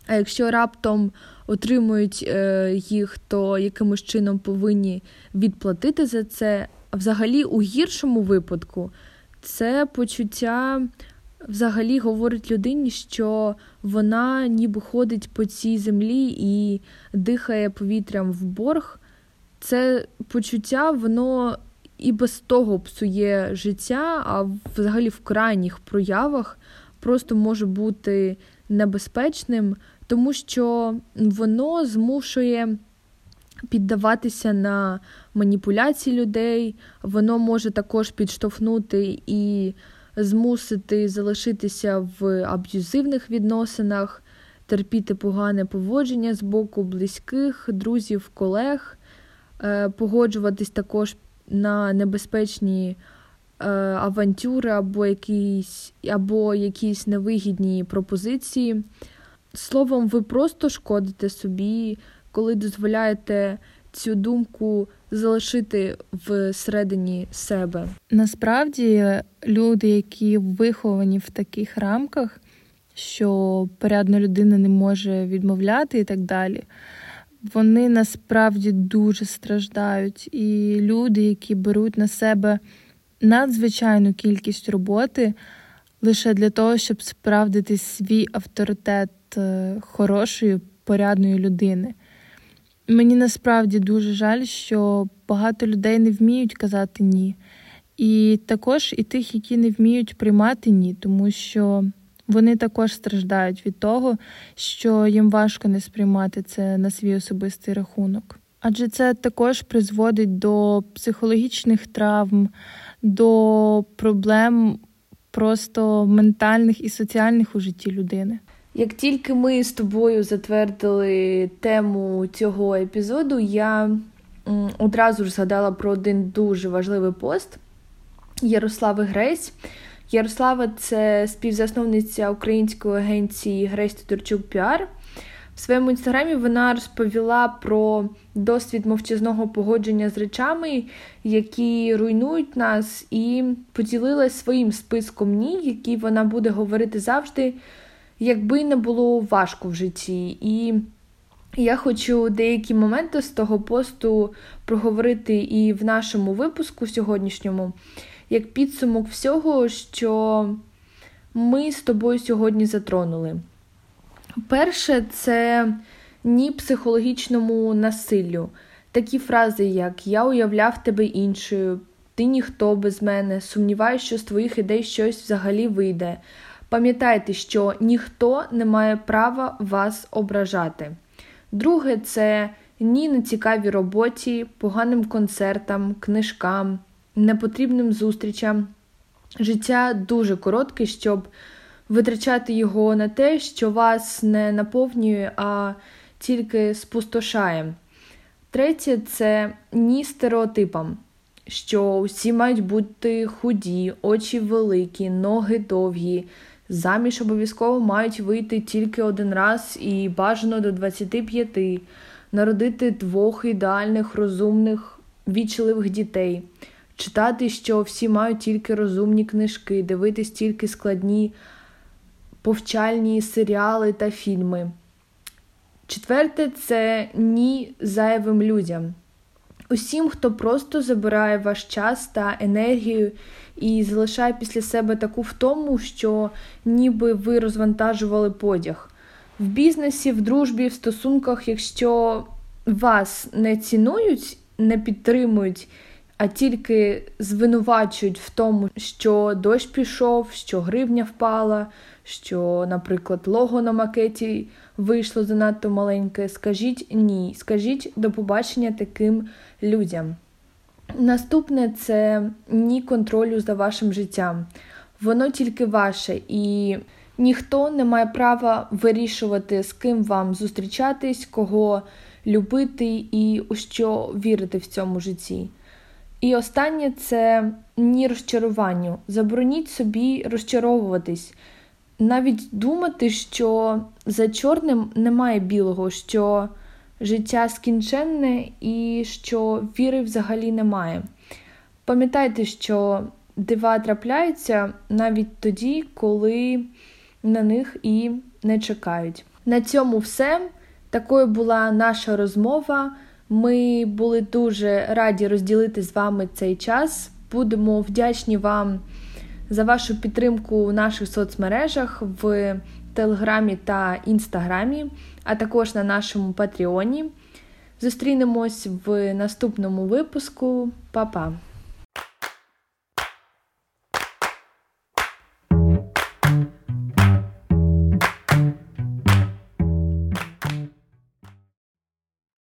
А 0.07 0.15
якщо 0.15 0.51
раптом 0.51 1.13
отримують 1.49 2.25
е, 2.27 2.73
їх, 2.75 3.19
то 3.29 3.59
якимось 3.59 4.03
чином 4.03 4.39
повинні 4.39 5.03
відплатити 5.35 6.07
за 6.07 6.25
це. 6.25 6.69
А 6.91 6.97
взагалі, 6.97 7.45
у 7.45 7.63
гіршому 7.63 8.23
випадку, 8.23 8.91
це 9.43 9.87
почуття 9.87 10.89
взагалі 11.49 11.99
говорить 11.99 12.51
людині, 12.51 12.91
що 12.91 13.55
вона 13.83 14.47
ніби 14.47 14.81
ходить 14.81 15.31
по 15.33 15.45
цій 15.45 15.79
землі 15.79 16.37
і 16.39 16.81
дихає 17.13 17.71
повітрям 17.71 18.33
в 18.33 18.45
борг. 18.45 19.01
Це 19.61 20.07
почуття, 20.29 20.91
воно 20.91 21.59
і 21.99 22.13
без 22.13 22.43
того 22.47 22.81
псує 22.81 23.55
життя, 23.55 24.23
а 24.27 24.47
взагалі 24.77 25.09
в 25.09 25.19
крайніх 25.19 25.79
проявах 25.79 26.59
просто 27.01 27.35
може 27.35 27.67
бути 27.67 28.37
небезпечним, 28.69 29.77
тому 30.09 30.33
що 30.33 30.95
воно 31.15 31.87
змушує 31.87 32.79
піддаватися 33.69 34.53
на 34.53 35.01
маніпуляції 35.35 36.21
людей, 36.21 36.75
воно 37.03 37.39
може 37.39 37.71
також 37.71 38.11
підштовхнути 38.11 39.23
і 39.27 39.75
змусити 40.17 41.09
залишитися 41.09 42.09
в 42.21 42.45
аб'юзивних 42.45 43.31
відносинах, 43.31 44.23
терпіти 44.67 45.15
погане 45.15 45.65
поводження 45.65 46.35
з 46.35 46.43
боку 46.43 46.83
близьких, 46.83 47.69
друзів, 47.73 48.31
колег, 48.35 48.99
е, 49.63 49.89
погоджуватись 49.89 50.71
також 50.71 51.17
на 51.49 51.93
небезпечні 51.93 52.97
е, 53.61 53.69
авантюри 53.95 54.71
або 54.71 55.07
якісь, 55.07 55.93
або 56.11 56.55
якісь 56.55 57.07
невигідні 57.07 57.85
пропозиції. 57.85 58.85
Словом, 59.55 60.09
ви 60.09 60.23
просто 60.23 60.69
шкодите 60.69 61.29
собі, 61.29 61.99
коли 62.31 62.55
дозволяєте 62.55 63.59
цю 63.93 64.15
думку 64.15 64.89
залишити 65.11 65.97
всередині 66.13 67.29
себе. 67.31 67.89
Насправді 68.11 69.21
люди, 69.47 69.89
які 69.89 70.39
виховані 70.39 71.19
в 71.19 71.31
таких 71.31 71.79
рамках, 71.79 72.41
що 72.95 73.69
порядна 73.79 74.21
людина 74.21 74.59
не 74.59 74.69
може 74.69 75.27
відмовляти 75.27 75.99
і 75.99 76.05
так 76.05 76.19
далі, 76.19 76.63
вони 77.55 77.89
насправді 77.89 78.73
дуже 78.73 79.25
страждають. 79.25 80.29
І 80.35 80.77
люди, 80.81 81.23
які 81.23 81.55
беруть 81.55 81.99
на 81.99 82.09
себе 82.09 82.59
надзвичайну 83.21 84.15
кількість 84.15 84.69
роботи 84.69 85.35
лише 86.03 86.35
для 86.35 86.51
того, 86.51 86.79
щоб 86.79 87.03
справдити 87.03 87.79
свій 87.79 88.27
авторитет 88.33 89.11
хорошої, 89.81 90.61
порядної 90.85 91.39
людини. 91.39 91.95
Мені 92.89 93.17
насправді 93.17 93.79
дуже 93.79 94.13
жаль, 94.13 94.45
що 94.45 95.07
багато 95.29 95.67
людей 95.67 95.99
не 95.99 96.11
вміють 96.11 96.55
казати 96.55 97.05
ні. 97.05 97.35
І 97.97 98.41
також 98.47 98.95
і 98.99 99.03
тих, 99.03 99.35
які 99.35 99.57
не 99.57 99.71
вміють 99.71 100.19
приймати 100.19 100.71
ні, 100.71 100.95
тому 100.95 101.31
що 101.31 101.85
вони 102.29 102.57
також 102.57 102.93
страждають 102.93 103.67
від 103.67 103.79
того, 103.79 104.17
що 104.55 105.07
їм 105.07 105.31
важко 105.31 105.69
не 105.69 105.81
сприймати 105.81 106.43
це 106.43 106.79
на 106.79 106.91
свій 106.91 107.15
особистий 107.15 107.75
рахунок. 107.75 108.39
Адже 108.61 108.89
це 108.89 109.15
також 109.15 109.63
призводить 109.63 110.39
до 110.39 110.83
психологічних 110.95 111.87
травм, 111.87 112.49
до 113.03 113.85
проблем 113.97 114.79
просто 115.31 116.07
ментальних 116.07 116.81
і 116.81 116.89
соціальних 116.89 117.57
у 117.57 117.61
житті 117.61 117.91
людини. 117.91 118.39
Як 118.79 118.93
тільки 118.93 119.35
ми 119.35 119.65
з 119.65 119.73
тобою 119.73 120.23
затвердили 120.23 121.51
тему 121.61 122.27
цього 122.33 122.75
епізоду, 122.75 123.39
я 123.39 123.91
одразу 124.79 125.25
ж 125.25 125.31
згадала 125.31 125.73
про 125.73 125.91
один 125.91 126.31
дуже 126.31 126.69
важливий 126.69 127.13
пост 127.13 127.59
Ярослави 128.43 129.05
Гресь. 129.05 129.53
Ярослава 130.11 130.69
це 130.79 131.29
співзасновниця 131.29 132.31
української 132.31 132.97
агенції 132.97 133.67
Гресь 133.67 133.95
Тодорчук 133.95 134.43
Піар. 134.43 134.89
В 135.55 135.61
своєму 135.61 135.91
інстаграмі 135.91 136.35
вона 136.35 136.73
розповіла 136.73 137.49
про 137.49 138.09
досвід 138.35 138.87
мовчазного 138.87 139.49
погодження 139.49 140.11
з 140.11 140.19
речами, 140.19 140.85
які 141.25 141.97
руйнують 141.97 142.57
нас, 142.57 143.07
і 143.11 143.45
поділилась 143.73 144.39
своїм 144.39 144.73
списком 144.73 145.35
ні, 145.35 145.61
який 145.63 145.97
вона 145.97 146.25
буде 146.25 146.51
говорити 146.51 147.01
завжди 147.01 147.55
якби 148.21 148.65
не 148.65 148.77
було 148.77 149.21
важко 149.21 149.69
в 149.69 149.75
житті. 149.75 150.39
І 150.41 150.75
Я 151.57 151.77
хочу 151.77 152.29
деякі 152.29 152.75
моменти 152.75 153.23
з 153.23 153.29
того 153.29 153.61
посту 153.61 154.35
проговорити 154.65 155.37
і 155.37 155.73
в 155.73 155.85
нашому 155.85 156.33
випуску 156.33 156.87
сьогоднішньому, 156.87 157.73
як 158.31 158.53
підсумок 158.53 159.09
всього, 159.09 159.69
що 159.69 160.55
ми 161.35 161.73
з 161.73 161.83
тобою 161.83 162.19
сьогодні 162.19 162.67
затронули. 162.67 163.37
Перше, 164.49 165.05
це 165.13 165.69
ні 166.25 166.51
психологічному 166.51 167.75
насиллю. 167.75 168.49
Такі 168.93 169.19
фрази, 169.19 169.65
як 169.65 170.07
Я 170.07 170.25
уявляв 170.25 170.83
тебе 170.85 171.05
іншою, 171.05 171.81
ти 172.15 172.25
ніхто 172.25 172.77
без 172.77 173.03
мене, 173.03 173.41
сумніваюся, 173.41 174.05
що 174.05 174.19
з 174.19 174.23
твоїх 174.23 174.59
ідей 174.59 174.83
щось 174.83 175.23
взагалі 175.23 175.69
вийде. 175.69 176.17
Пам'ятайте, 176.69 177.33
що 177.33 177.75
ніхто 177.81 178.45
не 178.51 178.65
має 178.65 178.97
права 178.97 179.57
вас 179.61 180.09
ображати. 180.11 180.97
Друге, 181.53 181.97
це 181.97 182.51
ні 182.81 183.09
нецікавій 183.09 183.71
роботі, 183.71 184.47
поганим 184.59 185.05
концертам, 185.05 185.95
книжкам, 186.01 186.79
непотрібним 187.17 187.93
зустрічам. 187.93 188.69
Життя 189.41 189.95
дуже 189.95 190.37
коротке, 190.37 190.87
щоб 190.87 191.29
витрачати 191.89 192.53
його 192.53 192.97
на 192.97 193.09
те, 193.09 193.39
що 193.39 193.71
вас 193.71 194.23
не 194.23 194.53
наповнює, 194.53 195.33
а 195.37 195.73
тільки 196.19 196.75
спустошає. 196.75 197.75
Третє 198.51 198.99
це 198.99 199.53
ні 199.73 200.05
стереотипам, 200.05 200.99
що 201.47 202.01
всі 202.01 202.33
мають 202.33 202.65
бути 202.65 203.27
худі, 203.27 203.93
очі 204.03 204.41
великі, 204.41 205.11
ноги 205.11 205.59
довгі. 205.59 206.25
Заміж 206.69 207.21
обов'язково 207.21 207.81
мають 207.81 208.21
вийти 208.21 208.61
тільки 208.61 209.03
один 209.03 209.35
раз 209.35 209.79
і 209.81 210.09
бажано 210.09 210.61
до 210.61 210.73
25, 210.73 211.81
народити 212.33 212.91
двох 212.91 213.45
ідеальних, 213.45 214.15
розумних, 214.15 214.99
вічливих 215.29 215.91
дітей, 215.91 216.43
читати, 216.97 217.49
що 217.49 217.83
всі 217.83 218.09
мають 218.09 218.39
тільки 218.39 218.75
розумні 218.75 219.25
книжки, 219.25 219.83
дивитись 219.83 220.31
тільки 220.31 220.69
складні 220.69 221.33
повчальні 222.43 223.23
серіали 223.23 223.93
та 223.93 224.11
фільми. 224.11 224.71
Четверте 225.87 226.51
це 226.51 227.09
ні 227.15 227.75
зайвим 227.81 228.43
людям. 228.43 228.95
Усім, 229.71 230.09
хто 230.09 230.33
просто 230.33 230.83
забирає 230.83 231.39
ваш 231.39 231.65
час 231.65 232.07
та 232.07 232.37
енергію 232.41 233.13
і 233.61 233.85
залишає 233.85 234.37
після 234.41 234.63
себе 234.63 234.97
таку 234.97 235.23
втому, 235.23 235.79
що 235.79 236.31
ніби 236.65 237.13
ви 237.13 237.39
розвантажували 237.39 238.31
подяг. 238.31 238.91
В 239.39 239.45
бізнесі, 239.45 240.13
в 240.13 240.21
дружбі, 240.21 240.69
в 240.69 240.73
стосунках, 240.73 241.49
якщо 241.49 242.25
вас 242.67 243.29
не 243.33 243.57
цінують, 243.57 244.39
не 244.59 244.79
підтримують, 244.79 245.69
а 246.19 246.27
тільки 246.27 247.03
звинувачують 247.19 248.19
в 248.19 248.31
тому, 248.31 248.69
що 248.77 249.35
дощ 249.37 249.67
пішов, 249.67 250.29
що 250.33 250.61
гривня 250.61 251.05
впала, 251.05 251.67
що, 252.05 252.67
наприклад, 252.69 253.21
лого 253.27 253.63
на 253.63 253.73
макеті 253.73 254.49
вийшло 254.77 255.25
занадто 255.25 255.71
маленьке, 255.71 256.29
скажіть 256.29 256.87
ні, 256.91 257.35
скажіть 257.39 257.93
до 257.97 258.11
побачення 258.11 258.73
таким 258.79 259.29
людям. 259.63 260.17
Наступне 260.99 261.69
це 261.69 262.23
ні 262.49 262.83
контролю 262.83 263.41
за 263.41 263.55
вашим 263.55 263.93
життям. 263.93 264.47
Воно 265.01 265.31
тільки 265.31 265.67
ваше, 265.67 266.21
і 266.29 266.77
ніхто 267.19 267.71
не 267.71 267.85
має 267.85 268.07
права 268.07 268.69
вирішувати, 268.71 269.63
з 269.63 269.73
ким 269.73 270.05
вам 270.05 270.35
зустрічатись, 270.35 271.27
кого 271.27 271.83
любити 272.27 273.05
і 273.13 273.43
у 273.49 273.55
що 273.55 274.15
вірити 274.15 274.59
в 274.59 274.67
цьому 274.67 275.01
житті. 275.01 275.51
І 276.21 276.37
останнє 276.37 276.91
це 276.91 277.51
ні 277.77 278.09
розчаруванню. 278.09 278.99
Забороніть 279.09 279.71
собі 279.71 280.27
розчаровуватись 280.31 281.35
навіть 281.99 282.49
думати, 282.53 283.11
що 283.11 283.81
за 284.07 284.29
чорним 284.29 284.91
немає 284.95 285.41
білого, 285.41 285.91
що 285.91 286.49
життя 287.01 287.49
скінченне 287.49 288.45
і 288.61 289.05
що 289.07 289.65
віри 289.79 290.03
взагалі 290.03 290.53
немає. 290.53 291.03
Пам'ятайте, 291.85 292.45
що 292.45 293.03
дива 293.37 293.79
трапляються 293.79 294.73
навіть 294.89 295.37
тоді, 295.37 295.85
коли 295.95 296.65
на 297.23 297.43
них 297.43 297.77
і 297.83 298.11
не 298.43 298.59
чекають. 298.59 299.25
На 299.47 299.61
цьому 299.61 299.99
все. 299.99 300.41
Такою 300.91 301.27
була 301.27 301.73
наша 301.73 302.17
розмова. 302.17 302.93
Ми 303.29 303.85
були 303.85 304.21
дуже 304.21 304.87
раді 304.91 305.29
розділити 305.29 305.83
з 305.83 305.95
вами 305.95 306.29
цей 306.35 306.57
час. 306.57 307.11
Будемо 307.33 307.81
вдячні 307.81 308.37
вам 308.37 308.81
за 309.51 309.65
вашу 309.65 310.01
підтримку 310.01 310.57
у 310.57 310.73
наших 310.73 311.09
соцмережах 311.09 312.03
в 312.23 312.57
Телеграмі 312.99 313.57
та 313.57 313.97
Інстаграмі, 314.07 314.87
а 315.25 315.35
також 315.35 315.75
на 315.75 315.85
нашому 315.85 316.33
Патреоні. 316.33 317.05
Зустрінемось 317.81 318.69
в 318.87 319.15
наступному 319.15 319.85
випуску. 319.85 320.71
Па-па! 320.91 321.33